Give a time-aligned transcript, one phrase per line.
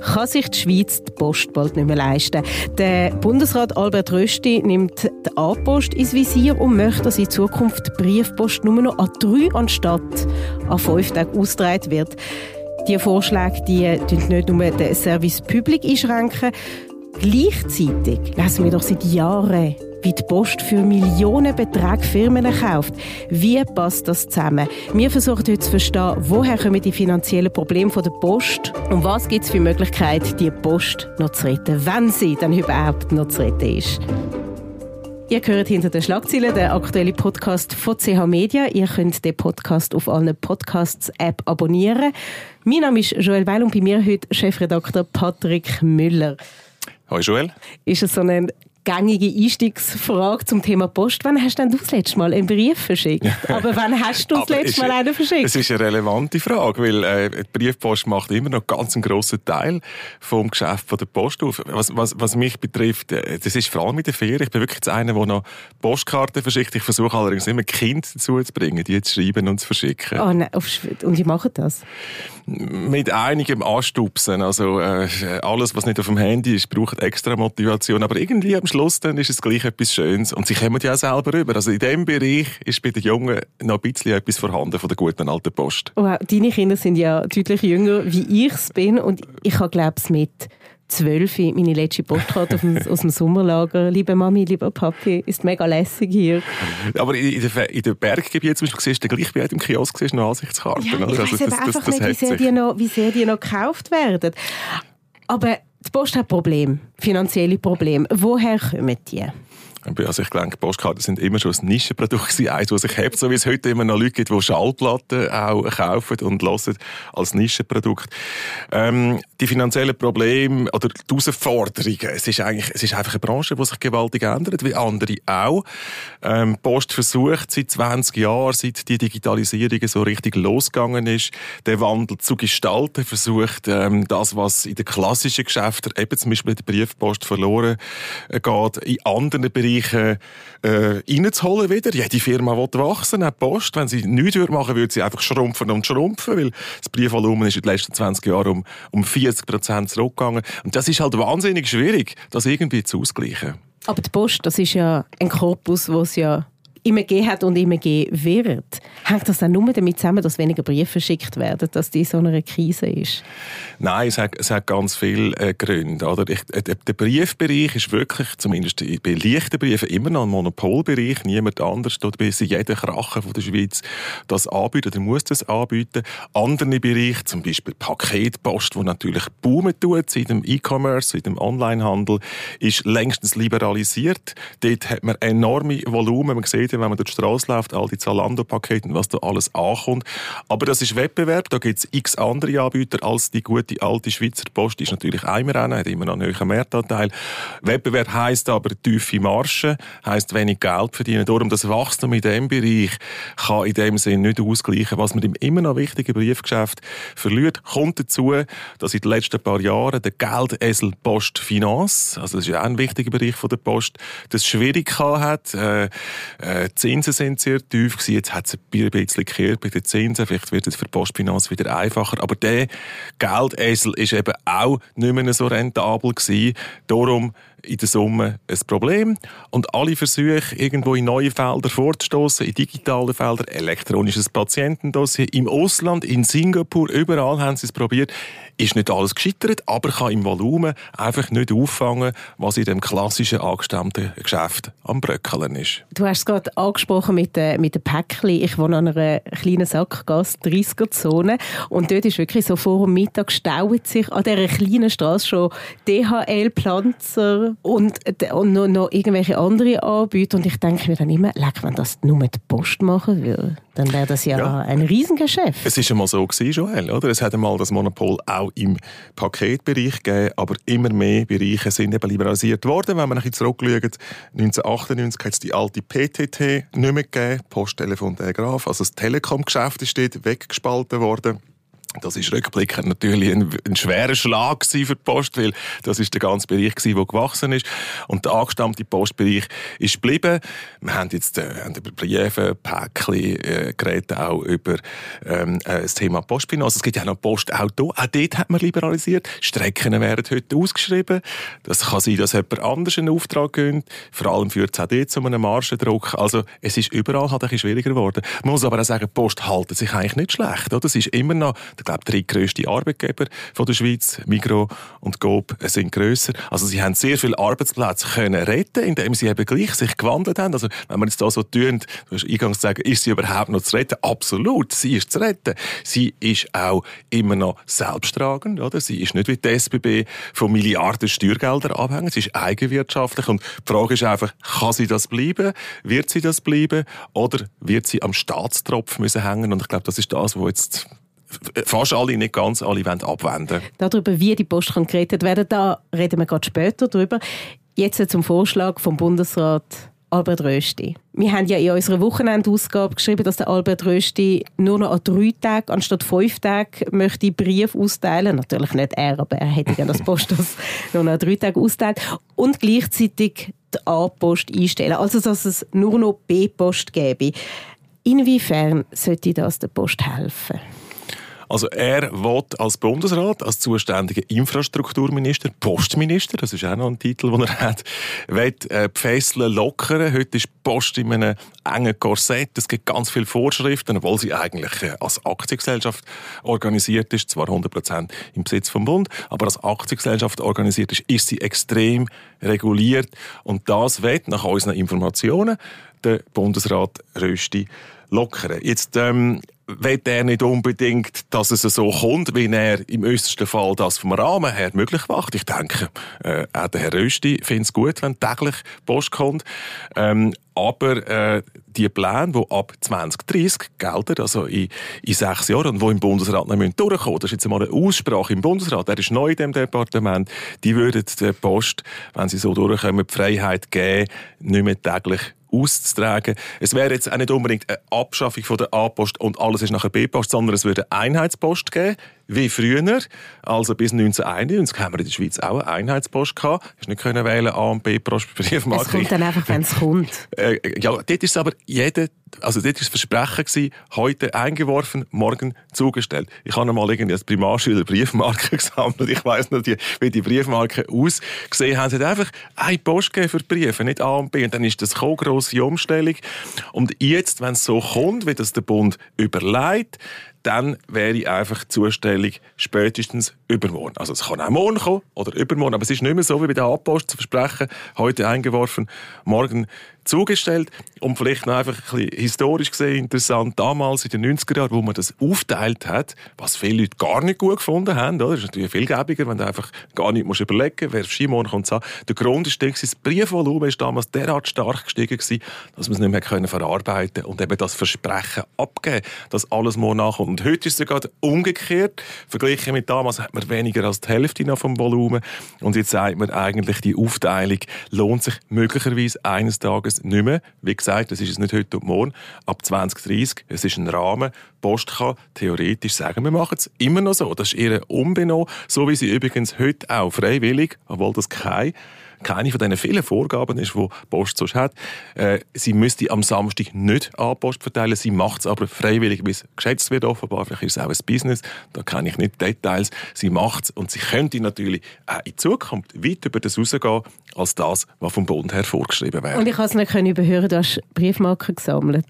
[0.00, 2.42] kann sich die Schweiz die Post bald nicht mehr leisten.
[2.78, 8.02] Der Bundesrat Albert Rösti nimmt die A-Post ins Visier und möchte, dass in Zukunft die
[8.02, 10.00] Briefpost nur noch an drei anstatt
[10.68, 12.16] an fünf Tagen ausgetragen wird.
[12.88, 13.98] Diese Vorschläge die
[14.28, 16.52] nicht nur den Service Public einschränken,
[17.18, 19.74] gleichzeitig lesen wir doch seit Jahren
[20.06, 22.94] wie die Post für Millionenbeträge Firmen kauft.
[23.28, 24.68] Wie passt das zusammen?
[24.94, 29.46] Wir versuchen heute zu verstehen, woher kommen die finanziellen Probleme der Post und was gibt
[29.46, 33.78] es für Möglichkeiten, die Post noch zu retten, wenn sie dann überhaupt noch zu retten
[33.78, 34.00] ist.
[35.28, 38.68] Ihr hört hinter den Schlagzeilen den aktuellen Podcast von CH Media.
[38.68, 42.12] Ihr könnt den Podcast auf allen Podcasts-App abonnieren.
[42.62, 46.36] Mein Name ist Joel Weil und bei mir heute Chefredakteur Patrick Müller.
[47.10, 47.52] Hallo Joel.
[47.84, 48.52] Ist es so ein
[48.86, 51.24] gängige Einstiegsfrage zum Thema Post.
[51.24, 53.26] Wann hast denn du das letzte Mal einen Brief verschickt?
[53.48, 55.44] Aber wann hast du das letzte Mal einen verschickt?
[55.44, 59.44] Es ist eine relevante Frage, weil äh, die Briefpost macht immer noch ganz einen grossen
[59.44, 59.80] Teil
[60.20, 61.60] vom Geschäft von der Post auf.
[61.66, 64.42] Was, was, was mich betrifft, äh, das ist vor allem mit der Ferien.
[64.42, 65.42] Ich bin wirklich jetzt einer, der noch
[65.82, 66.76] Postkarten verschickt.
[66.76, 70.20] Ich versuche allerdings immer Kind dazu zu bringen, die zu schreiben und zu verschicken.
[70.20, 70.48] Oh nein,
[71.02, 71.82] und die machen das?
[72.46, 74.42] Mit einigem Anstupsen.
[74.42, 75.08] Also äh,
[75.42, 78.04] alles, was nicht auf dem Handy ist, braucht extra Motivation.
[78.04, 80.32] Aber irgendwie am Schluss dann ist es gleich etwas Schönes.
[80.32, 81.56] Und sie kommen ja auch selber rüber.
[81.56, 84.96] Also in diesem Bereich ist bei den Jungen noch ein bisschen etwas vorhanden von der
[84.96, 85.92] guten alten Post.
[85.96, 88.98] Wow, deine Kinder sind ja deutlich jünger, wie ich es bin.
[88.98, 90.48] Und ich habe, glaube ich, mit
[90.88, 92.60] zwölf meine letzte Postkarte
[92.90, 93.90] aus dem Sommerlager.
[93.90, 96.42] Liebe Mami, lieber Papi, ist mega lässig hier.
[96.98, 100.14] Aber in, der, in den Berggebieten zum Beispiel siehst du gleich wie im Kiosk siehst,
[100.14, 100.84] noch Ansichtskarten.
[100.84, 103.24] Ja, ich also, das, einfach das, das nicht, wie sehr, die noch, wie sehr die
[103.24, 104.32] noch gekauft werden.
[105.28, 108.06] Aber die Post hat Probleme, finanzielle Probleme.
[108.10, 109.24] Woher kommen die?
[110.06, 113.30] Also ich denke, Postkarten sind immer schon ein Nischenprodukt gewesen, eins, das sich hebt, so
[113.30, 116.76] wie es heute immer noch Leute gibt, die Schallplatten auch kaufen und hören
[117.12, 118.12] als Nischenprodukt.
[118.72, 123.54] Ähm, die finanziellen Probleme oder die Herausforderungen, es ist eigentlich, es ist einfach eine Branche,
[123.54, 125.62] die sich gewaltig ändert, wie andere auch.
[126.22, 131.30] Ähm, Post versucht seit 20 Jahren, seit die Digitalisierung so richtig losgegangen ist,
[131.66, 136.50] den Wandel zu gestalten, versucht ähm, das, was in den klassischen Geschäften, eben zum Beispiel
[136.50, 137.76] in der Briefpost verloren
[138.28, 140.18] äh, geht, in anderen Bereichen Bereiche
[140.62, 141.92] äh, reinzuholen wieder.
[141.92, 143.76] Jede Firma will wachsen, auch die Post.
[143.76, 147.56] Wenn sie nichts machen würde, würde sie einfach schrumpfen und schrumpfen, weil das Briefvolumen ist
[147.56, 150.42] in den letzten 20 Jahren um, um 40 Prozent zurückgegangen.
[150.64, 153.54] Und das ist halt wahnsinnig schwierig, das irgendwie zu ausgleichen.
[153.86, 156.46] Aber die Post, das ist ja ein Korpus, wo es ja
[156.86, 158.80] immer gehen hat und immer gehen wird.
[159.04, 162.42] Hängt das dann nur damit zusammen, dass weniger Briefe verschickt werden, dass die so eine
[162.42, 163.24] Krise ist?
[163.78, 166.06] Nein, es hat, es hat ganz viele äh, Gründe.
[166.06, 166.24] Oder?
[166.28, 171.24] Ich, äh, der Briefbereich ist wirklich, zumindest bei leichten Briefen, immer noch ein Monopolbereich.
[171.24, 173.82] Niemand anders dort bis jeder Kracher von der Schweiz
[174.28, 176.02] das anbietet oder muss das anbieten.
[176.32, 182.20] Andere Bereiche, zum Beispiel Paketpost, wo natürlich boomen tut seit dem E-Commerce, seit dem Onlinehandel,
[182.60, 184.34] ist längstens liberalisiert.
[184.60, 186.36] Dort hat man enorme Volumen.
[186.36, 189.54] Man sieht wenn man durch die Straße läuft, all die Zalando-Pakete und was da alles
[189.54, 190.04] ankommt.
[190.48, 194.44] Aber das ist Wettbewerb, da gibt es x andere Anbieter als die gute alte Schweizer
[194.52, 194.80] Post.
[194.80, 197.10] Die ist natürlich einmal rennen, hat immer noch einen hohen Mehrtanteil.
[197.62, 201.24] Wettbewerb heisst aber tiefe Marschen, heisst wenig Geld verdienen.
[201.24, 202.90] Darum das Wachstum in diesem Bereich
[203.36, 204.98] kann in dem Sinn nicht ausgleichen.
[204.98, 206.80] Was man im immer noch wichtigen Briefgeschäft
[207.14, 208.34] verliert, kommt dazu,
[208.78, 212.64] dass in den letzten paar Jahren der Geldesel Post Finance, also das ist ja auch
[212.64, 213.98] ein wichtiger Bereich von der Post,
[214.30, 215.54] das schwierig hat.
[215.54, 215.88] Äh,
[216.38, 217.96] äh, die Zinsen sind sehr tief.
[218.08, 220.26] Jetzt hat es ein bisschen gekehrt bei den Zinsen.
[220.26, 222.22] Vielleicht wird es für die Postfinanz wieder einfacher.
[222.22, 222.68] Aber der
[223.18, 226.54] Geldesel ist eben auch nicht mehr so rentabel gewesen.
[226.86, 229.18] Darum in der Summe ein Problem.
[229.50, 236.04] Und alle Versuche, irgendwo in neue Felder vorzustoßen, in digitale Felder, elektronisches Patientendossier, im Ausland,
[236.04, 238.12] in Singapur, überall haben sie es probiert,
[238.58, 243.40] ist nicht alles gescheitert, aber kann im Volumen einfach nicht auffangen, was in dem klassischen
[243.40, 245.84] angestammten Geschäft am Bröckeln ist.
[245.94, 248.30] Du hast es gerade angesprochen mit den, mit den Päckchen.
[248.30, 251.38] Ich wohne an einer kleinen Sackgasse, 30er-Zone,
[251.68, 255.50] und dort ist wirklich so vor dem Mittag staut sich an dieser kleinen Straße schon
[255.86, 256.50] DHL,
[257.46, 260.38] Pflanzer, und, und noch, noch, irgendwelche andere Anbieter.
[260.38, 263.56] Und ich denke mir dann immer, leck, wenn das nur mit der Post machen würde,
[263.74, 265.64] dann wäre das ja, ja, ein Riesengeschäft.
[265.64, 267.08] Es war einmal so gewesen, Joel, oder?
[267.08, 268.76] Es hat einmal das Monopol auch im
[269.14, 272.96] Paketbereich gegeben, aber immer mehr Bereiche sind eben liberalisiert worden.
[272.96, 273.98] Wenn man ein bisschen zurückschaut,
[274.32, 279.96] 1998 hat es die alte PTT nicht mehr gegeben, Posttelefon Telegraph, also das Telekom-Geschäft ist
[279.98, 281.38] dort weggespalten worden.
[282.00, 285.52] Das ist rückblickend natürlich ein, ein schwerer Schlag für die Post, weil
[285.82, 287.66] das ist der ganze Bereich der gewachsen ist.
[288.08, 289.46] Und der angestammte Postbereich
[289.78, 290.40] ist geblieben.
[290.80, 294.76] Wir haben jetzt äh, haben über Briefe, Päckchen äh, geredet, auch über
[295.24, 296.76] ähm, äh, das Thema Postfinanz.
[296.76, 297.92] Es gibt ja noch Postauto.
[297.96, 299.28] Auch dort hat man liberalisiert.
[299.40, 301.20] Strecken werden heute ausgeschrieben.
[301.62, 303.86] Das kann sein, dass jemand anders einen Auftrag gönnt.
[304.12, 306.14] Vor allem führt es auch dort zu einem Marschendruck.
[306.14, 308.22] Also es ist überall halt ein bisschen schwieriger geworden.
[308.44, 310.72] Man muss aber auch sagen, die Post halten sich eigentlich nicht schlecht.
[310.72, 310.84] Oder?
[310.84, 311.54] Es ist immer noch
[311.86, 314.68] glaube, drei grösste Arbeitgeber von der Schweiz, Migro
[315.00, 316.34] und Coop, sind grösser.
[316.50, 320.52] Also sie haben sehr viele Arbeitsplätze können retten, indem sie eben gleich sich gewandelt haben.
[320.52, 321.80] Also wenn man jetzt da so tun,
[322.10, 323.96] du hast eingangs sagen, ist sie überhaupt noch zu retten?
[324.02, 325.54] Absolut, sie ist zu retten.
[325.82, 328.80] Sie ist auch immer noch selbsttragend, oder?
[328.80, 330.04] Sie ist nicht wie die SBB
[330.34, 332.14] von Milliarden Steuergeldern abhängig.
[332.14, 335.52] Sie ist eigenwirtschaftlich und die Frage ist einfach, kann sie das bleiben?
[335.84, 336.84] Wird sie das bleiben?
[337.12, 339.52] Oder wird sie am Staatstropf müssen hängen?
[339.52, 340.88] Und ich glaube, das ist das, was jetzt
[341.64, 343.60] fast alle, nicht ganz alle, wollen abwenden.
[343.78, 347.18] Darüber, wie die Post kann werden, da reden wir gerade später drüber.
[347.74, 349.64] Jetzt zum Vorschlag vom Bundesrat
[350.10, 350.94] Albert Rösti.
[351.12, 355.34] Wir haben ja in unserer Wochenendausgabe geschrieben, dass der Albert Rösti nur noch an drei
[355.40, 358.36] Tagen anstatt fünf Tagen möchte Brief austeilen.
[358.36, 360.56] Natürlich nicht er, aber er hätte gerne das Post das
[360.92, 362.00] nur noch an drei Tagen austeilt.
[362.36, 364.92] Und gleichzeitig die A-Post einstellen.
[364.92, 367.32] Also, dass es nur noch B-Post gäbe.
[368.04, 370.60] Inwiefern sollte das der Post helfen?
[371.48, 377.30] Also er will als Bundesrat, als zuständiger Infrastrukturminister, Postminister, das ist auch noch ein Titel,
[377.30, 377.84] den er hat,
[378.28, 380.12] will äh, die Fesseln lockern.
[380.12, 382.50] Heute ist Post in einem engen Korsett.
[382.56, 386.04] Es gibt ganz viele Vorschriften, obwohl sie eigentlich äh, als Aktiengesellschaft
[386.42, 391.40] organisiert ist, zwar 100% im Besitz vom Bund, aber als Aktiengesellschaft organisiert ist, ist sie
[391.40, 392.08] extrem
[392.42, 393.08] reguliert.
[393.44, 395.56] Und das wird nach unseren Informationen
[396.04, 397.66] der Bundesrat Rösti
[398.10, 398.60] lockern.
[398.62, 403.74] Jetzt ähm, will er nicht unbedingt, dass es so kommt, wie er im äußersten Fall
[403.74, 405.34] das vom Rahmen her möglich macht.
[405.34, 405.88] Ich denke,
[406.22, 408.54] äh, auch der Herr Rösti findet es gut, wenn täglich
[408.84, 409.44] Post kommt.
[409.96, 414.68] Ähm, aber äh, die Pläne, die ab 2030 gelten, also in,
[415.02, 417.72] in sechs Jahren, und die im Bundesrat noch durchkommen müssen, das ist jetzt einmal eine
[417.72, 420.30] Aussprache im Bundesrat, der ist neu in dem Departement,
[420.64, 421.82] die würden der Post,
[422.14, 424.08] wenn sie so durchkommen, die Freiheit geben,
[424.40, 426.34] nicht mehr täglich auszutragen.
[426.60, 429.90] Es wäre jetzt auch nicht unbedingt eine Abschaffung von der A-Post und alles ist nachher
[429.90, 431.96] B-Post, sondern es würde Einheitspost geben,
[432.28, 432.76] wie früher.
[433.42, 436.74] Also bis 1991 haben wir in der Schweiz auch eine Einheitspost gehabt.
[436.78, 438.84] Hast nicht können wählen A und B Post Briefmarke.
[438.84, 440.10] Es kommt dann einfach, wenn es kommt.
[440.36, 442.08] Äh, ja, dort ist es aber jeder,
[442.40, 446.28] also dort ist das Versprechen gewesen, heute eingeworfen, morgen zugestellt.
[446.44, 449.08] Ich habe mal irgendwie als Primarschüler Briefmarken gesammelt.
[449.08, 451.90] Ich weiss noch, die, wie die Briefmarken ausgesehen haben.
[451.90, 454.44] Sie hat einfach eine Post gegeben für Briefe, nicht A und B.
[454.44, 456.16] Und dann ist das eine grosse Umstellung.
[456.72, 459.98] Und jetzt, wenn es so kommt, wie das der Bund überlegt,
[460.46, 463.96] dann wäre einfach die Zustellung spätestens übermorgen.
[463.96, 466.46] Also es kann auch morgen kommen oder übermorgen, aber es ist nicht mehr so wie
[466.46, 468.88] bei der A-Post zu versprechen, heute eingeworfen,
[469.24, 469.66] morgen
[470.06, 470.70] zugestellt.
[471.00, 474.82] Und vielleicht noch einfach ein bisschen historisch gesehen interessant, damals in den 90er Jahren, wo
[474.82, 478.30] man das aufteilt hat, was viele Leute gar nicht gut gefunden haben, oder?
[478.30, 481.48] das ist natürlich viel gäbiger, wenn du einfach gar nicht musst überlegen musst, wer Skimon
[481.48, 481.70] kommt.
[481.70, 485.42] Der Grund ist, das Briefvolumen ist damals derart stark gestiegen gewesen,
[485.76, 489.98] dass man es nicht mehr können verarbeiten und eben das Versprechen abgeben, dass alles morgen
[489.98, 490.40] nachkommt.
[490.40, 492.02] Und heute ist es sogar umgekehrt.
[492.28, 495.20] Verglichen mit damals hat man weniger als die Hälfte noch vom Volumen.
[495.60, 497.58] Und jetzt sagt man eigentlich, die Aufteilung
[497.90, 500.40] lohnt sich möglicherweise eines Tages es nicht mehr.
[500.62, 502.12] Wie gesagt, das ist es nicht heute und morgen.
[502.46, 504.30] Ab 2030, es ist ein Rahmen.
[504.60, 507.34] Post kann theoretisch sagen, wir machen es immer noch so.
[507.34, 508.46] Das ist ihr unbenommen.
[508.68, 511.72] So wie sie übrigens heute auch freiwillig, obwohl das kein
[512.22, 514.72] keine von diesen vielen Vorgaben ist, die Post sonst hat.
[515.14, 519.30] Äh, sie müsste am Samstag nicht an Post verteilen, sie macht es aber freiwillig, wie
[519.30, 520.44] es geschätzt wird offenbar.
[520.44, 522.90] Vielleicht ist es auch ein Business, da kenne ich nicht Details.
[523.14, 527.02] Sie macht es und sie könnte natürlich auch in Zukunft weit über das rausgehen,
[527.34, 529.38] als das, was vom Bund her vorgeschrieben wäre.
[529.38, 532.06] Und ich kann es nicht überhören, du hast Briefmarken gesammelt.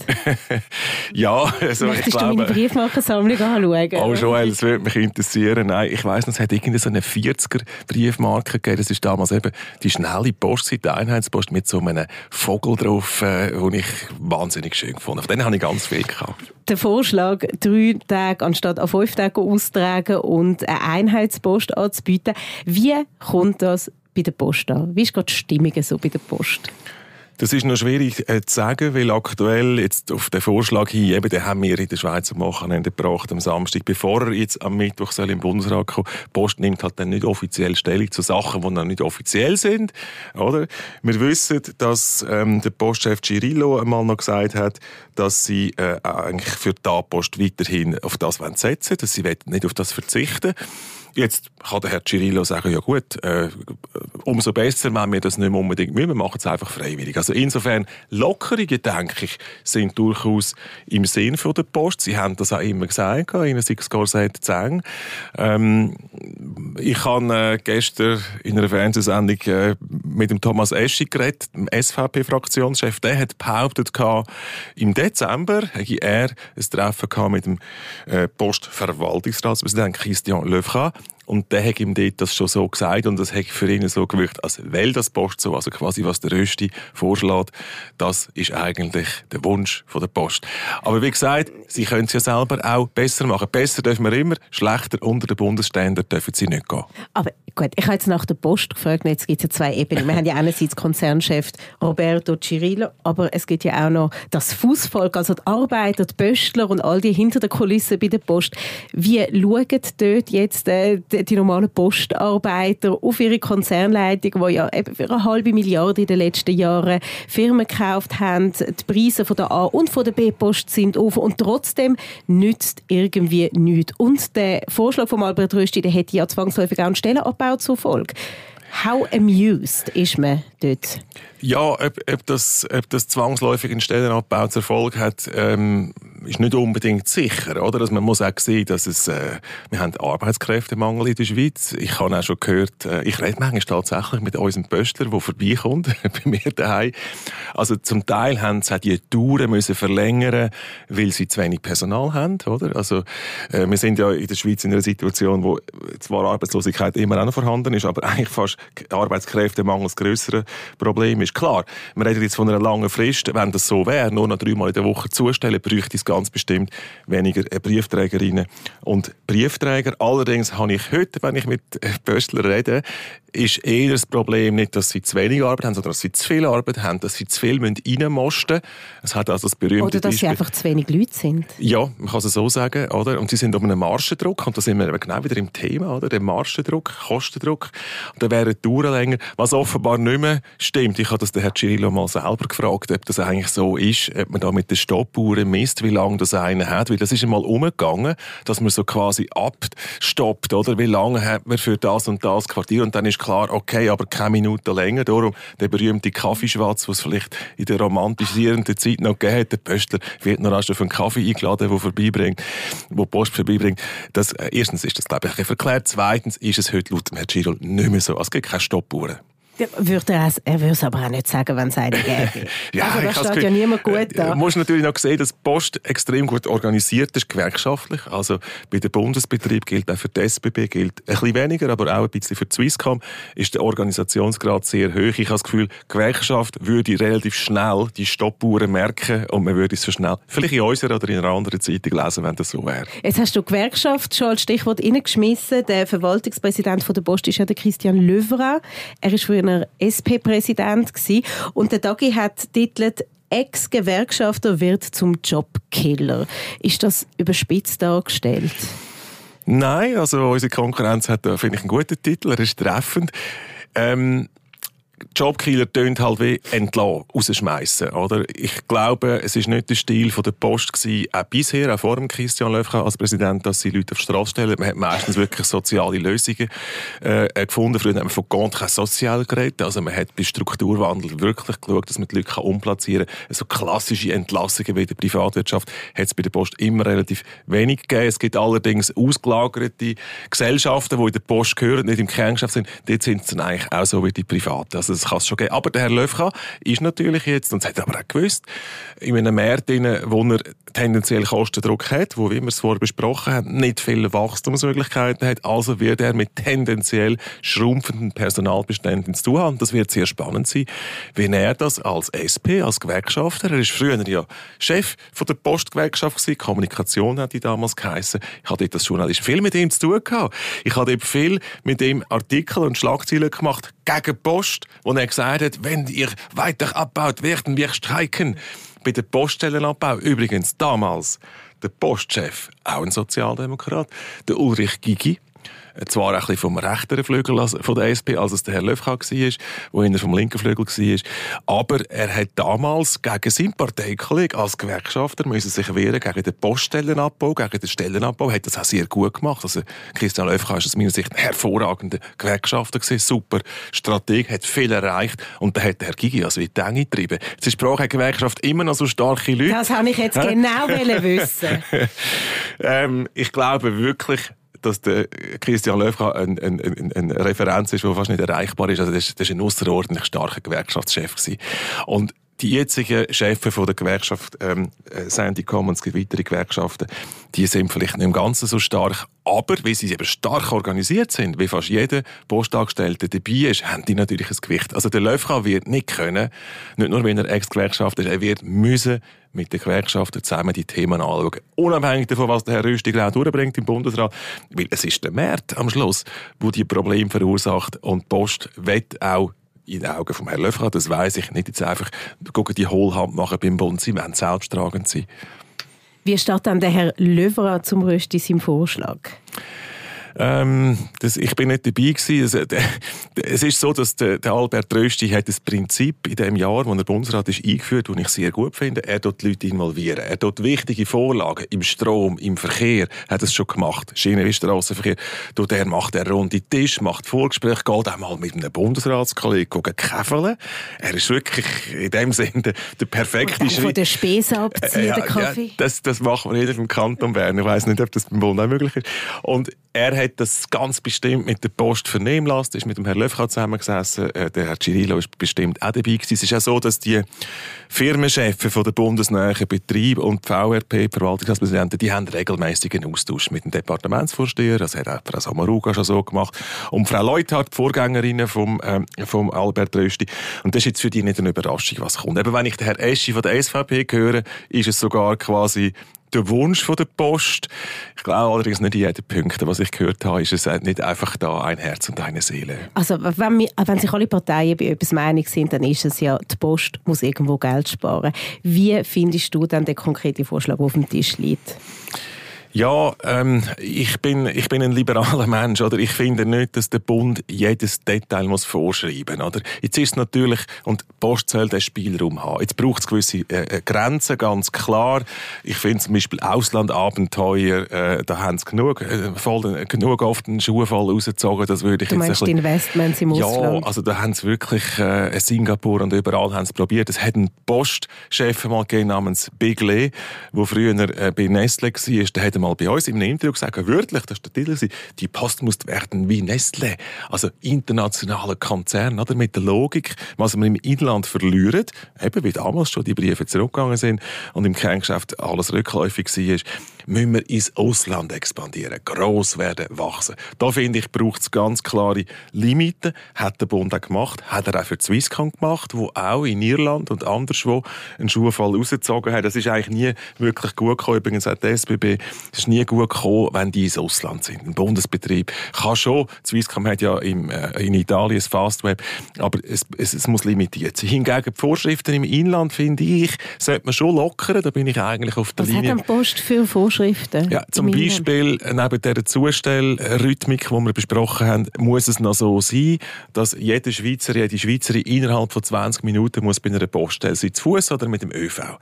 [1.15, 2.37] ja, also Möchtest ich glaube...
[2.37, 3.89] du meine Briefmarkensammlung anschauen?
[4.03, 5.69] Oh Joel, das würde mich interessieren.
[5.69, 8.79] Nein, ich weiss noch, es hat irgendwie so eine 40er Briefmarke gegeben.
[8.79, 9.53] Das ist damals eben
[9.83, 13.87] die schnelle Post, die Einheitspost mit so einem Vogel drauf, äh, den ich
[14.19, 15.29] wahnsinnig schön gefunden habe.
[15.29, 16.53] Von denen habe ich ganz viel gehabt.
[16.69, 23.63] Der Vorschlag, drei Tage anstatt an fünf Tage auszutragen und eine Einheitspost anzubieten, wie kommt
[23.63, 24.97] das bei der Post an?
[24.97, 26.73] Wie ist gerade die Stimmung so bei der Post?
[27.39, 31.29] Das ist noch schwierig äh, zu sagen, weil aktuell jetzt auf den Vorschlag hin, eben,
[31.29, 34.79] den haben wir in der Schweiz am Wochenende gebracht, am Samstag, bevor er jetzt am
[34.79, 36.07] Mittwoch soll im Bundesrat kommen.
[36.25, 39.93] Die Post nimmt halt dann nicht offiziell Stellung zu Sachen, die noch nicht offiziell sind,
[40.35, 40.67] oder?
[41.03, 44.81] Wir wissen, dass ähm, der Postchef Cirillo einmal noch gesagt hat,
[45.15, 49.67] dass sie äh, eigentlich für die A-Post weiterhin auf das setzen wollen, dass sie nicht
[49.67, 50.55] auf das verzichten
[51.17, 53.49] Jetzt kann der Herr Cirillo sagen, ja gut, äh,
[54.25, 57.17] umso besser, wenn wir das nicht mehr unbedingt müssen, wir machen es einfach freiwillig.
[57.17, 60.55] Also insofern, Lockerungen, denke ich, sind durchaus
[60.87, 62.01] im Sinn von der Post.
[62.01, 64.83] Sie haben das auch immer gesagt, Ihnen sei es gesagt, Zeng.
[65.37, 65.97] Ähm,
[66.79, 73.01] ich habe äh, gestern in einer Fernsehsendung äh, mit dem Thomas Eschi geredet, dem SVP-Fraktionschef.
[73.01, 73.91] Der hat behauptet,
[74.75, 77.59] im Dezember hätte er ein Treffen mit dem
[78.07, 80.93] äh, Postverwaltungsratspräsidenten Christian Löfra
[81.27, 84.07] und der hat ihm dort das schon so gesagt und das hat für ihn so
[84.07, 87.51] gewirkt, als wäre das Post so, also quasi was der Rösti vorschlägt,
[87.99, 90.47] das ist eigentlich der Wunsch von der Post.
[90.83, 93.49] Aber wie gesagt, sie können es ja selber auch besser machen.
[93.51, 96.85] Besser dürfen wir immer, schlechter unter den Bundesstandard dürfen sie nicht gehen.
[97.13, 100.07] Aber gut, ich habe jetzt nach der Post gefragt, jetzt gibt es ja zwei Ebenen.
[100.07, 101.51] Wir haben ja einerseits Konzernchef
[101.83, 106.71] Roberto Cirillo, aber es gibt ja auch noch das Fußvolk, also die Arbeiter, die Pöstler
[106.71, 108.55] und all die hinter der Kulisse bei der Post.
[108.93, 109.67] Wie schauen
[109.99, 115.53] dort jetzt äh, die normalen Postarbeiter auf ihre Konzernleitung, die ja eben für eine halbe
[115.53, 118.53] Milliarde in den letzten Jahren Firmen gekauft haben.
[118.53, 121.97] Die Preise von der A- und von der B-Post sind auf und trotzdem
[122.27, 123.93] nützt irgendwie nichts.
[123.99, 128.15] Und der Vorschlag von Albert Rösti, der hätte ja zwangsläufig auch einen Stellenabbau zur Folge.
[128.85, 131.01] How amused ist man dort?
[131.41, 135.93] Ja, ob, ob, das, ob das zwangsläufig einen Stellenabbau zur Folge hat, ähm,
[136.25, 137.63] ist nicht unbedingt sicher.
[137.63, 137.81] Oder?
[137.81, 139.39] Also man muss auch sehen, dass es, äh,
[139.71, 141.75] wir haben Arbeitskräftemangel in der Schweiz.
[141.79, 145.95] Ich habe auch schon gehört, äh, ich rede manchmal tatsächlich mit unserem Pöstler, der vorbeikommt,
[146.03, 146.93] bei mir daheim.
[147.55, 150.51] Also zum Teil haben sie die Touren müssen verlängern,
[150.89, 152.39] weil sie zu wenig Personal haben.
[152.47, 152.75] Oder?
[152.77, 153.05] Also,
[153.53, 155.59] äh, wir sind ja in der Schweiz in einer Situation, wo
[156.01, 158.57] zwar Arbeitslosigkeit immer noch vorhanden ist, aber eigentlich fast
[158.91, 160.45] Arbeitskräftemangel das größere
[160.79, 161.35] Problem ist.
[161.35, 163.33] Klar, wir reden jetzt von einer langen Frist.
[163.35, 166.71] Wenn das so wäre, nur noch dreimal in der Woche zustellen, bräuchte es ganz bestimmt
[167.07, 168.47] weniger Briefträgerinnen
[168.83, 169.95] und Briefträger.
[169.99, 171.63] Allerdings habe ich heute, wenn ich mit
[172.05, 172.83] Pöstler rede,
[173.37, 176.27] ist eher das Problem nicht, dass sie zu wenig Arbeit haben, sondern dass sie zu
[176.27, 178.61] viel Arbeit haben, dass sie zu viel reinmosten
[179.03, 180.19] Es hat also das berühmte Oder dass Beispiel.
[180.19, 181.47] sie einfach zu wenig Leute sind.
[181.59, 182.91] Ja, man kann es so sagen.
[182.91, 183.21] Oder?
[183.21, 186.09] Und sie sind um einen Marschendruck, und da sind wir genau wieder im Thema, oder?
[186.09, 187.71] der Marschendruck, Kostendruck.
[188.15, 190.99] Und da wären die Touren länger, was offenbar nicht mehr stimmt.
[190.99, 194.31] Ich habe das den Herrn Cirillo mal selber gefragt, ob das eigentlich so ist, ob
[194.31, 196.91] man da mit den Stoppuhren misst, wie lange das einer hat.
[196.91, 198.15] Weil das ist einmal umgegangen,
[198.45, 200.79] dass man so quasi abstoppt, oder?
[200.79, 202.83] Wie lange hat man für das und das Quartier?
[202.83, 205.05] Und dann ist klar, okay, aber keine Minute länger.
[205.05, 209.53] Darum der berühmte Kaffeeschwatz, was vielleicht in der romantisierenden Zeit noch gegeben hat.
[209.53, 212.43] Der Pöstler wird noch erst auf einen Kaffee eingeladen, der vorbeibringt,
[212.91, 213.83] wo Post vorbeibringt.
[214.13, 215.89] Das, äh, erstens ist das, glaube ich, verklärt.
[215.89, 218.19] Zweitens ist es heute laut Herrn Giro nicht mehr so.
[218.19, 219.17] Es gibt keine Stoppuhren.
[219.79, 222.47] Würde er, er würde es aber auch nicht sagen, wenn es eine gäbe.
[222.75, 224.31] ja, also, da steht ja niemand gut äh, da.
[224.31, 228.07] Du musst natürlich noch sehen, dass die Post extrem gut organisiert ist, gewerkschaftlich.
[228.07, 228.39] Also
[228.71, 232.11] bei den Bundesbetrieb gilt auch für die SBB, gilt ein bisschen weniger, aber auch ein
[232.11, 233.01] bisschen für die Swisscom,
[233.35, 235.19] ist der Organisationsgrad sehr hoch.
[235.19, 239.75] Ich habe das Gefühl, die Gewerkschaft würde relativ schnell die Stoppuhren merken und man würde
[239.75, 242.65] es so schnell, vielleicht in unserer oder in einer anderen Zeitung lesen, wenn das so
[242.65, 242.87] wäre.
[243.03, 245.65] Jetzt hast du Gewerkschaft schon als Stichwort reingeschmissen.
[245.67, 248.61] Der Verwaltungspräsident von der Post ist ja der Christian Löwra.
[249.01, 250.93] Er ist früher früher SP-Präsident
[251.55, 256.27] und der Dagi hat titelt Ex-Gewerkschafter wird zum Jobkiller.
[256.61, 258.55] Ist das überspitzt dargestellt?
[259.47, 263.11] Nein, also unsere Konkurrenz hat da, finde ich, einen guten Titel, er ist treffend.
[263.75, 264.29] Ähm,
[265.15, 268.25] Jobkiller tönt halt wie entlassen, rausschmeißen, oder?
[268.35, 271.97] Ich glaube, es ist nicht der Stil von der Post gewesen, auch bisher, auch vor
[271.97, 274.57] dem Christian Löfka als Präsident, dass sie Leute auf die Straße stellen.
[274.59, 276.49] Man hat meistens wirklich soziale Lösungen
[277.01, 277.79] äh, gefunden.
[277.79, 279.63] Früher hat man von Contre sozial geredet.
[279.63, 283.35] Also man hat bei Strukturwandel wirklich geschaut, dass man die Leute umplazieren kann.
[283.35, 287.83] So klassische Entlassungen wie in der Privatwirtschaft hat es bei der Post immer relativ wenig
[287.83, 288.07] gegeben.
[288.07, 289.95] Es gibt allerdings ausgelagerte
[290.31, 292.69] Gesellschaften, die in der Post gehören, nicht im Kerngeschäft sind.
[292.87, 294.77] Dort sind es dann eigentlich auch so wie die Privaten.
[294.89, 295.53] Also das kann es schon geben.
[295.53, 296.31] Aber der Herr Löfka
[296.65, 298.45] ist natürlich jetzt, und das hat er aber auch gewusst,
[299.01, 300.41] in einem Markt, wo er
[300.73, 305.45] tendenziell Kostendruck hat, wo, wie wir es vorher besprochen haben, nicht viele Wachstumsmöglichkeiten hat.
[305.45, 309.59] Also wird er mit tendenziell schrumpfenden Personalbeständen zu tun haben.
[309.59, 310.67] Das wird sehr spannend sein,
[311.15, 314.27] wie er das als SP, als Gewerkschafter, er ist früher ja
[314.59, 318.21] Chef von der Postgewerkschaft gewesen, Kommunikation hat die damals geheißen.
[318.45, 320.35] Ich hatte das Journalist viel mit ihm zu tun gehabt.
[320.65, 325.65] Ich habe viel mit ihm Artikel und Schlagzeilen gemacht, gegen Post, wo er gesagt hat,
[325.65, 328.37] wenn ihr weiter abbaut, werden wir streiken.
[328.85, 331.19] Bei der Poststellenabbau übrigens damals
[331.63, 333.89] der Postchef, auch ein Sozialdemokrat,
[334.29, 335.19] der Ulrich Gigi,
[335.89, 339.31] zwar ein bisschen vom rechteren Flügel von der SP, als es der Herr Löfka war,
[339.73, 341.01] wo er vom linken Flügel war.
[341.47, 347.35] Aber er hat damals gegen seinen Parteikollegen als Gewerkschafter müssen sich wehren gegen den Poststellenabbau,
[347.35, 348.31] gegen den Stellenabbau.
[348.31, 349.41] Hat das auch sehr gut gemacht.
[349.43, 349.63] Also
[349.95, 353.41] Christian Löfka ist aus meiner Sicht ein hervorragender Gewerkschafter gewesen, super
[353.73, 357.19] Strateg, hat viel erreicht und da hat der Herr Gigi also in die Enge getrieben.
[357.43, 359.53] Jetzt braucht eine Gewerkschaft immer noch so starke Leute.
[359.53, 361.63] Das habe ich jetzt genau wissen.
[362.61, 364.31] ähm, ich glaube wirklich,
[364.63, 365.09] dass der
[365.41, 368.81] Christian Löfka ein, ein, ein, eine Referenz ist, die fast nicht erreichbar ist.
[368.81, 371.39] Also das, ist ein außerordentlich starker Gewerkschaftschef gewesen.
[371.87, 376.87] Und die jetzigen Chefs von der Gewerkschaft ähm, äh, Sandy Commons, gibt weitere Gewerkschaften,
[377.35, 381.39] die sind vielleicht nicht im Ganzen so stark, aber weil sie eben stark organisiert sind,
[381.39, 384.75] wie fast jeder Postangestellte dabei ist, haben die natürlich ein Gewicht.
[384.75, 386.31] Also der Löfka wird nicht können,
[386.77, 389.01] nicht nur wenn er Ex-Gewerkschafter ist, er wird müssen
[389.37, 391.41] mit den Gewerkschaften zusammen die Themen anschauen.
[391.55, 394.13] Unabhängig davon, was der Herr Rüstig genau durchbringt im Bundesrat.
[394.51, 396.05] Weil es ist der Markt am Schluss,
[396.41, 399.33] wo die Probleme verursacht und die Post wird auch
[399.67, 401.91] in den Augen von Herrn Löffler, das weiß ich nicht, jetzt einfach
[402.21, 405.07] die Hohlhand machen beim Bund, sie wollen selbsttragend sein.
[406.05, 408.99] Wie steht dann der Herr Löffler zum Rösti seinem Vorschlag?
[410.19, 412.25] Ähm, das, ich bin nicht dabei gewesen.
[412.25, 412.47] Es, äh,
[413.23, 416.75] es ist so, dass der, der Albert Rösti hat das Prinzip in dem Jahr, wo
[416.75, 418.85] er Bundesrat ist, eingeführt, das ich sehr gut finde.
[418.85, 419.99] Er dort die Leute involvieren.
[419.99, 423.93] Er dort wichtige Vorlagen im Strom, im Verkehr, hat es schon gemacht.
[423.95, 424.97] Schiene wie Strassenverkehr.
[425.35, 430.37] Dort er macht er runde Tisch, macht Vorgespräche, geht auch mal mit einem Bundesratskollegen käfeln.
[430.79, 433.65] Er ist wirklich in dem Sinne der, der perfekte Schritt.
[433.65, 435.47] Von der Spesen abziehen, ja, der Kaffee.
[435.47, 437.39] Ja, das, das macht man jeder im Kanton Bern.
[437.39, 438.87] Ich weiß nicht, ob das beim Bund auch möglich ist.
[439.23, 442.99] Und er hat das ganz bestimmt mit der Post vernehmen lassen, ist mit dem Herrn
[442.99, 446.15] Löfka zusammengesessen, äh, der Herr Cirillo ist bestimmt auch dabei gewesen.
[446.15, 447.03] Es ist ja so, dass die
[447.69, 454.59] Firmenchefs der bundesnähen Betriebe und die VRP, Verwaltungspräsidenten, die haben regelmäßigen Austausch mit dem Departementsvorsteher,
[454.59, 456.39] das hat auch Frau Samaruga schon so gemacht,
[456.71, 460.07] und Frau Leuthardt, die Vorgängerin vom, ähm, vom Albert Rösti.
[460.45, 462.19] Und das ist jetzt für die nicht eine Überraschung, was kommt.
[462.19, 465.73] Eben, wenn ich den Herrn Eschi von der SVP höre, ist es sogar quasi
[466.13, 467.49] der Wunsch von der Post.
[467.97, 471.17] Ich glaube allerdings nicht in jedem Punkt, was ich gehört habe, ist es nicht einfach
[471.17, 472.59] da ein Herz und eine Seele.
[472.75, 476.19] Also wenn, wir, wenn sich alle Parteien bei etwas einig sind, dann ist es ja,
[476.19, 478.13] die Post muss irgendwo Geld sparen.
[478.43, 481.57] Wie findest du dann den konkreten Vorschlag, der auf dem Tisch liegt?
[482.57, 485.61] Ja, ähm, ich, bin, ich bin ein liberaler Mensch.
[485.61, 485.77] Oder?
[485.77, 489.43] Ich finde nicht, dass der Bund jedes Detail muss vorschreiben muss.
[489.61, 492.41] Jetzt ist es natürlich, und die Post soll den Spielraum haben.
[492.41, 495.03] Jetzt braucht es gewisse äh, äh, Grenzen, ganz klar.
[495.45, 500.41] Ich finde zum Beispiel Auslandabenteuer, äh, da haben sie genug, äh, voll, genug oft einen
[500.41, 501.45] Schuhfall rausgezogen.
[501.45, 503.61] Das würde ich du meinst jetzt ein Investments im ja, Ausland?
[503.61, 506.89] Ja, also da haben sie wirklich äh, Singapur und überall haben sie probiert.
[506.89, 509.91] Es hat einen Postchef mal gegeben namens Big Lee,
[510.33, 512.05] der früher äh, bei Nestle war.
[512.15, 515.43] Der hat mal bei uns einem Interview gesagt, wörtlich, das war der Titel, die Post
[515.43, 516.77] muss werden wie Nestle.
[517.09, 519.15] Also internationaler Konzern, oder?
[519.15, 521.67] Mit der Logik, was wir im Inland verlieren,
[522.01, 524.01] eben wie damals schon die Briefe zurückgegangen sind
[524.35, 526.39] und im Kerngeschäft alles rückläufig war,
[526.87, 530.15] müssen wir ins Ausland expandieren, gross werden, wachsen.
[530.39, 532.93] Da finde ich, braucht es ganz klare Limiten.
[533.15, 536.41] Hat der Bund auch gemacht, hat er auch für die Swisscom gemacht, wo auch in
[536.43, 537.63] Irland und anderswo
[537.99, 539.25] einen Schuhfall rausgezogen hat.
[539.25, 540.99] Das ist eigentlich nie wirklich gut gekommen.
[540.99, 541.99] Übrigens hat der SBB,
[542.33, 544.47] es ist nie gut gekommen, wenn die ins Ausland sind.
[544.47, 548.83] Ein Bundesbetrieb kann schon, die Swisscom hat ja im, äh, in Italien das Fastweb,
[549.19, 550.89] aber es, es, es, muss limitiert sein.
[550.89, 554.43] Hingegen die Vorschriften im Inland, finde ich, sollte man schon lockern.
[554.43, 555.73] Da bin ich eigentlich auf der Was Linie.
[555.73, 556.76] Was hat Post für Vorschriften?
[557.31, 562.79] Ja, zum Beispiel neben dieser Zustellrhythmik, die wir besprochen haben, muss es noch so sein,
[563.13, 567.47] dass jeder Schweizer, jede Schweizerin innerhalb von 20 Minuten muss bei einer Poststelle sein, zu
[567.47, 568.59] Fuß oder mit dem ÖV.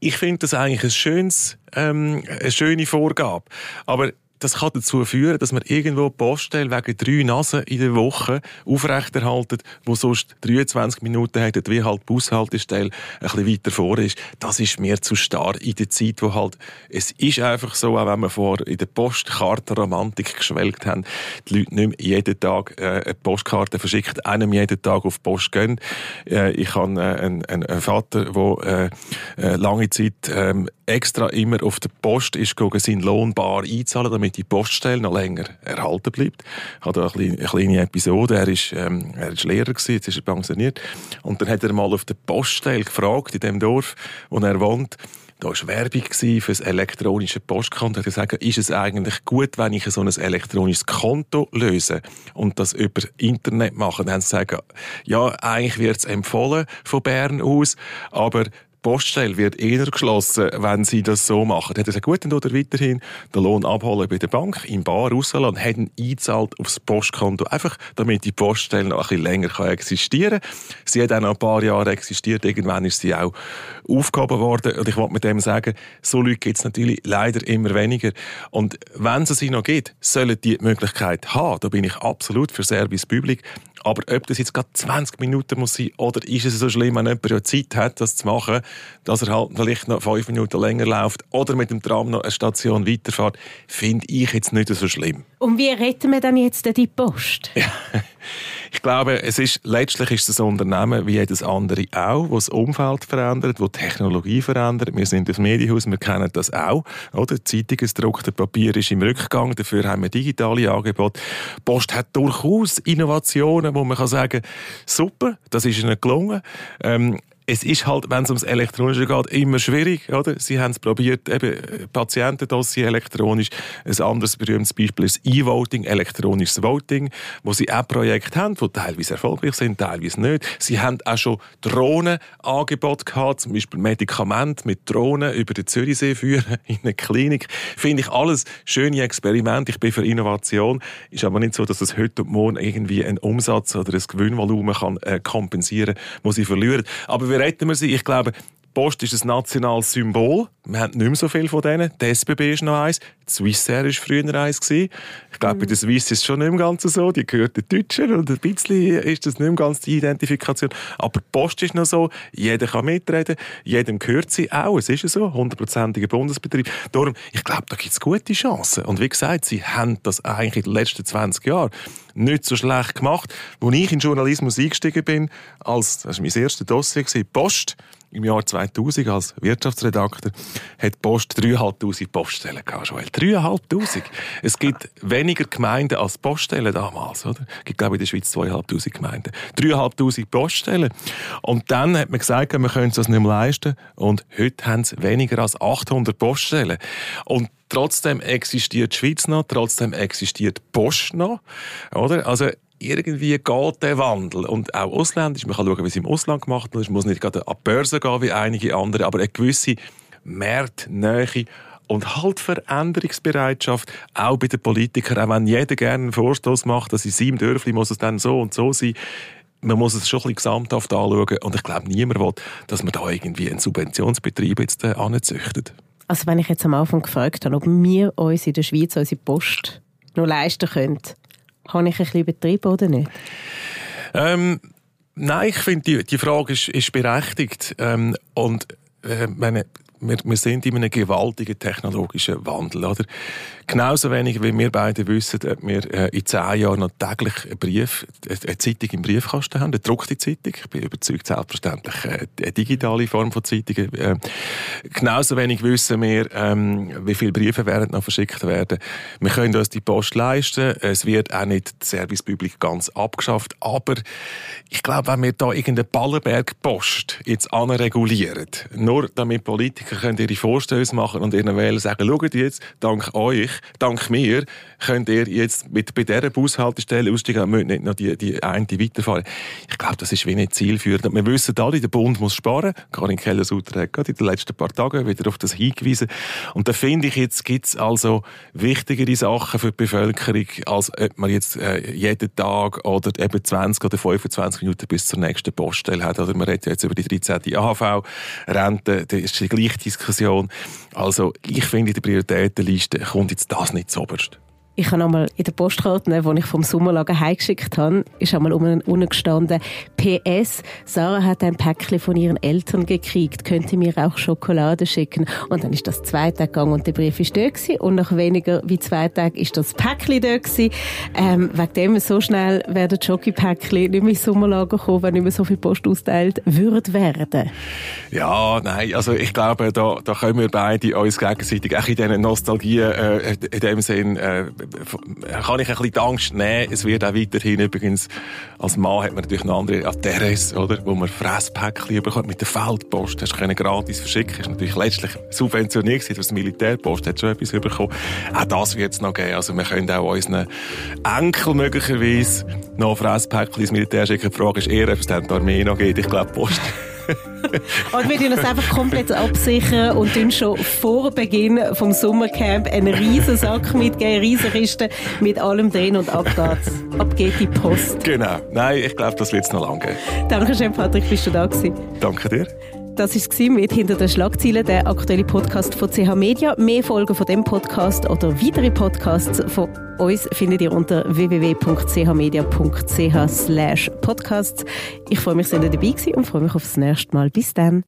[0.00, 3.44] Ich finde das eigentlich ein schönes, ähm, eine schöne Vorgabe.
[3.86, 8.40] Aber das kann dazu führen, dass man irgendwo Poststelle wegen drei Nasen in der Woche
[8.64, 14.18] aufrechterhalten, wo sonst 23 Minuten hätten, wie halt die Bushaltestelle ein bisschen weiter vor ist.
[14.38, 18.06] Das ist mir zu starr in der Zeit, wo halt, es ist einfach so, auch
[18.06, 21.04] wenn wir vor in der Postkarte Romantik geschwelgt haben,
[21.48, 25.22] die Leute nicht mehr jeden Tag äh, eine Postkarte verschickt, einem jeden Tag auf die
[25.22, 25.80] Post gehen.
[26.28, 28.90] Äh, ich habe äh, einen, einen, Vater, der
[29.36, 34.10] äh, äh, lange Zeit ähm, extra immer auf der Post ist, seinen Lohn bar einzahlen,
[34.10, 36.42] damit die Poststelle noch länger erhalten bleibt.
[36.80, 38.36] Ich hatte eine kleine, eine kleine Episode.
[38.36, 40.80] Er ist, ähm, er ist Lehrer gewesen, jetzt ist er pensioniert.
[41.22, 43.94] Und dann hat er mal auf der Poststelle gefragt, in dem Dorf,
[44.30, 44.96] wo er wohnt,
[45.40, 48.00] da war Werbung für das elektronische Postkonto.
[48.00, 52.02] Ich gesagt, ist es eigentlich gut, wenn ich so ein elektronisches Konto löse
[52.34, 54.04] und das über Internet mache?
[54.04, 54.64] Dann haben sie gesagt,
[55.04, 57.76] ja, eigentlich wird es empfohlen von Bern aus,
[58.10, 58.46] aber
[58.88, 61.74] Poststelle wird eher geschlossen, wenn sie das so machen.
[61.74, 63.02] Dann hat er gesagt, gut, dann tut er weiterhin
[63.34, 67.44] den Lohn abholen bei der Bank, im Bar rauslassen und hat ihn eingezahlt aufs Postkonto.
[67.44, 70.50] Einfach, damit die Poststelle noch ein bisschen länger kann existieren kann.
[70.86, 72.46] Sie hat auch noch ein paar Jahre existiert.
[72.46, 73.34] Irgendwann ist sie auch
[73.86, 74.78] aufgehoben worden.
[74.78, 78.12] Und ich wollte mit dem sagen, so Leute gibt es natürlich leider immer weniger.
[78.50, 81.60] Und wenn es sie noch gibt, sollen die, die Möglichkeit haben.
[81.60, 83.42] Da bin ich absolut für Service Public.
[83.84, 87.06] Aber ob das jetzt gerade 20 Minuten muss sein oder ist es so schlimm, wenn
[87.06, 88.60] jemand ja Zeit hat, das zu machen,
[89.04, 92.30] dass er halt vielleicht noch fünf Minuten länger läuft oder mit dem Tram noch eine
[92.30, 95.24] Station weiterfährt, finde ich jetzt nicht so schlimm.
[95.38, 97.50] Und wie retten wir dann jetzt die Post?
[98.70, 102.48] Ich glaube, es ist, letztlich ist es ein Unternehmen wie jedes andere auch, das das
[102.50, 104.94] Umfeld verändert, das die Technologie verändert.
[104.94, 106.84] Wir sind das Medienhaus, wir kennen das auch.
[107.12, 107.36] Oder?
[107.66, 111.20] Gedruckte Papier ist im Rückgang, dafür haben wir digitale Angebote.
[111.56, 114.42] Die Post hat durchaus Innovationen, wo man kann sagen,
[114.84, 116.42] super, das ist ihnen gelungen.
[116.82, 120.38] Ähm, es ist halt, wenn es ums Elektronische geht, immer schwierig, oder?
[120.38, 121.56] Sie haben es probiert, eben,
[121.94, 123.48] Patientendossier elektronisch.
[123.86, 127.08] Ein anderes berühmtes Beispiel ist E-Voting, elektronisches Voting,
[127.42, 130.44] wo sie auch Projekte haben, die teilweise erfolgreich sind, teilweise nicht.
[130.58, 136.58] Sie haben auch schon Drohnenangebote gehabt, zum Beispiel Medikamente mit Drohnen über den Zürichsee führen
[136.66, 137.48] in eine Klinik.
[137.78, 139.72] Finde ich alles schöne Experimente.
[139.72, 140.82] Ich bin für Innovation.
[141.10, 144.74] Ist aber nicht so, dass es heute und morgen irgendwie einen Umsatz oder ein Gewinnvolumen
[144.74, 146.84] kann, äh, kompensieren kann, wo sie verlieren.
[147.06, 147.94] Aber retten wir sie?
[147.94, 148.32] Ich glaube,
[148.74, 150.48] Post ist ein nationales Symbol.
[150.64, 151.92] Wir haben nicht mehr so viel von denen.
[152.00, 153.00] Die SBB ist noch eins.
[153.28, 154.60] Swissair war früher eins.
[154.60, 154.90] Gewesen.
[155.32, 155.60] Ich glaube, mhm.
[155.60, 157.12] bei der Swiss ist es schon nicht mehr ganz so.
[157.12, 160.70] Die gehört den Deutschen und ein bisschen ist das nicht mehr ganz die Identifikation.
[160.98, 162.10] Aber die Post ist noch so.
[162.32, 163.36] Jeder kann mitreden.
[163.64, 164.78] Jedem gehört sie auch.
[164.78, 165.32] Es ist so.
[165.32, 166.70] Hundertprozentiger Bundesbetrieb.
[166.92, 168.84] Darum, ich glaube, da gibt es gute Chancen.
[168.84, 171.70] Und wie gesagt, sie haben das eigentlich in den letzten 20 Jahren
[172.14, 173.34] nicht so schlecht gemacht.
[173.60, 177.76] Als ich in Journalismus eingestiegen bin, als, das war mein erstes Dossier, Post,
[178.10, 180.32] im Jahr 2000 als Wirtschaftsredakteur
[180.78, 183.06] hat Post 3'500 Poststellen gehabt, Joel.
[183.18, 184.02] 3'500.
[184.42, 187.46] Es gibt weniger Gemeinden als Poststellen damals, oder?
[187.58, 189.32] Es gibt, glaube ich, in der Schweiz 2'500 Gemeinden.
[189.58, 190.92] 3'500 Poststellen.
[191.42, 193.74] Und dann hat man gesagt, wir können das nicht mehr leisten.
[193.96, 196.78] Und heute haben sie weniger als 800 Poststellen.
[197.24, 201.40] Und trotzdem existiert die Schweiz noch, trotzdem existiert Post noch,
[201.94, 202.26] oder?
[202.26, 202.48] Also,
[202.80, 204.44] irgendwie geht der Wandel.
[204.44, 206.84] Und auch ausländisch, man kann schauen, wie es im Ausland gemacht wird.
[206.84, 209.74] Es muss nicht gerade an die Börse gehen wie einige andere, aber eine gewisse
[210.22, 211.46] Marktnähe
[211.88, 217.04] und halt Veränderungsbereitschaft, auch bei den Politikern, auch wenn jeder gerne einen Vorstoß macht, dass
[217.04, 218.94] in seinem Dörfli muss es dann so und so sein,
[219.60, 222.32] man muss es schon ein bisschen gesamthaft anschauen und ich glaube, niemand will,
[222.68, 225.74] dass man da irgendwie einen Subventionsbetrieb jetzt äh, anzüchtet.
[226.06, 229.20] Also wenn ich jetzt am Anfang gefragt habe, ob wir uns in der Schweiz unsere
[229.20, 229.82] Post
[230.14, 230.98] noch leisten können,
[231.68, 233.10] habe ich ein bisschen übertrieben oder nicht?
[234.14, 234.60] Ähm,
[235.14, 237.74] nein, ich finde, die, die Frage ist, ist berechtigt.
[237.78, 238.66] Ähm, und
[239.02, 239.66] äh, meine,
[240.00, 242.84] wir, wir sind in einem gewaltigen technologischen Wandel.
[242.84, 243.04] Oder?
[243.70, 247.58] Genauso wenig, wie wir beide wissen, ob wir äh, in zehn Jahren noch täglich einen
[247.58, 250.54] Brief, eine Zeitung im Briefkasten haben, eine gedruckte Zeitung.
[250.56, 253.92] Ich bin überzeugt, selbstverständlich äh, eine digitale Form von Zeitungen.
[253.92, 254.16] Äh,
[254.84, 258.78] genauso wenig wissen wir, ähm, wie viele Briefe werden noch verschickt werden.
[259.20, 260.74] Wir können uns die Post leisten.
[260.80, 263.54] Es wird auch nicht das Service Public ganz abgeschafft.
[263.60, 263.96] Aber
[264.70, 270.96] ich glaube, wenn wir da irgendeine Ballenberg-Post jetzt anregulieren, nur damit Politiker können ihre Vorstöße
[270.96, 274.44] machen und ihren Wählern sagen, schaut jetzt, dank euch dank mir
[274.78, 278.66] könnt ihr jetzt mit, bei dieser Bushaltestelle aussteigen und müsst nicht noch die, die eine
[278.70, 279.24] weiterfahren.
[279.68, 281.12] Ich glaube, das ist wie nicht zielführend.
[281.12, 282.74] Wir wissen alle, der Bund muss sparen.
[282.92, 286.08] Karin Keller-Sutter hat gerade in den letzten paar Tagen wieder auf das hingewiesen.
[286.54, 291.18] Und da finde ich, jetzt gibt es also wichtigere Sachen für die Bevölkerung, als ob
[291.18, 296.04] man jetzt äh, jeden Tag oder eben 20 oder 25 Minuten bis zur nächsten Poststelle
[296.04, 296.18] hat.
[296.18, 297.56] Oder man redet jetzt über die 13.
[297.56, 300.48] AHV-Rente, das ist die gleiche Diskussion.
[300.94, 304.38] Also ich finde, die Prioritätenliste kommt jetzt das nicht zuoberst.
[304.78, 309.08] Ich habe einmal in der Postkarte, die ich vom Sommerlager heimgeschickt habe, ist einmal unten
[309.08, 309.60] gestanden,
[309.96, 315.26] PS, Sarah hat ein Päckchen von ihren Eltern gekriegt, könnte mir auch Schokolade schicken.
[315.48, 317.80] Und dann ist das zwei Tage gegangen und der Brief ist da gewesen.
[317.80, 320.70] Und nach weniger wie zwei Tagen ist das Päckchen da gewesen.
[321.16, 325.32] Ähm, wegen dem so schnell werden Schoki-Päckchen nicht mehr ins Sommerlager kommen, wenn nicht mehr
[325.32, 327.50] so viel Post austeilt würde werden.
[328.12, 332.20] Ja, nein, also ich glaube, da, da können wir beide uns gegenseitig auch in diesen
[332.20, 334.44] Nostalgie, äh, in dem Sinn, äh,
[335.42, 336.72] kann ich ein bisschen die Angst nehmen.
[336.72, 338.08] Es wird auch weiterhin übrigens,
[338.58, 340.78] als Mann hat man natürlich eine andere Adresse, oder?
[340.84, 343.20] Wo man Fresspäckchen bekommt mit der Feldpost.
[343.22, 344.40] Hast du gratis verschicken.
[344.40, 347.92] Ist natürlich letztlich subventioniert gewesen, das Militärpost hat schon etwas bekommen.
[348.34, 349.34] Auch das wird es noch geben.
[349.34, 350.46] Also wir können auch unseren
[351.04, 354.30] Enkel möglicherweise noch Fresspäckchen ins Militär schicken.
[354.30, 355.98] Die Frage ist eher, ob es dann die Armee noch geht.
[355.98, 356.60] Ich glaube, Post
[357.92, 362.94] und wir tun das einfach komplett absichern und tun schon vor Beginn vom Sommercamp einen
[362.94, 364.88] riesen Sack mitgeben, riesen Kiste
[365.20, 366.74] mit allem drin und ab geht's.
[366.98, 368.04] Ab geht die Post.
[368.04, 368.38] Genau.
[368.52, 369.96] Nein, ich glaube, das wird es noch lange geben.
[370.28, 371.74] Dankeschön, Patrick, bist du da gewesen.
[372.00, 372.46] Danke dir.
[372.98, 376.56] Das war mit «Hinter den Schlagzeilen», der aktuelle Podcast von CH Media.
[376.58, 384.64] Mehr Folgen von dem Podcast oder weitere Podcasts von uns findet ihr unter www.chmedia.ch podcasts.
[385.10, 387.30] Ich freue mich, dass ihr dabei gewesen und freue mich aufs nächste Mal.
[387.30, 387.84] Bis dann.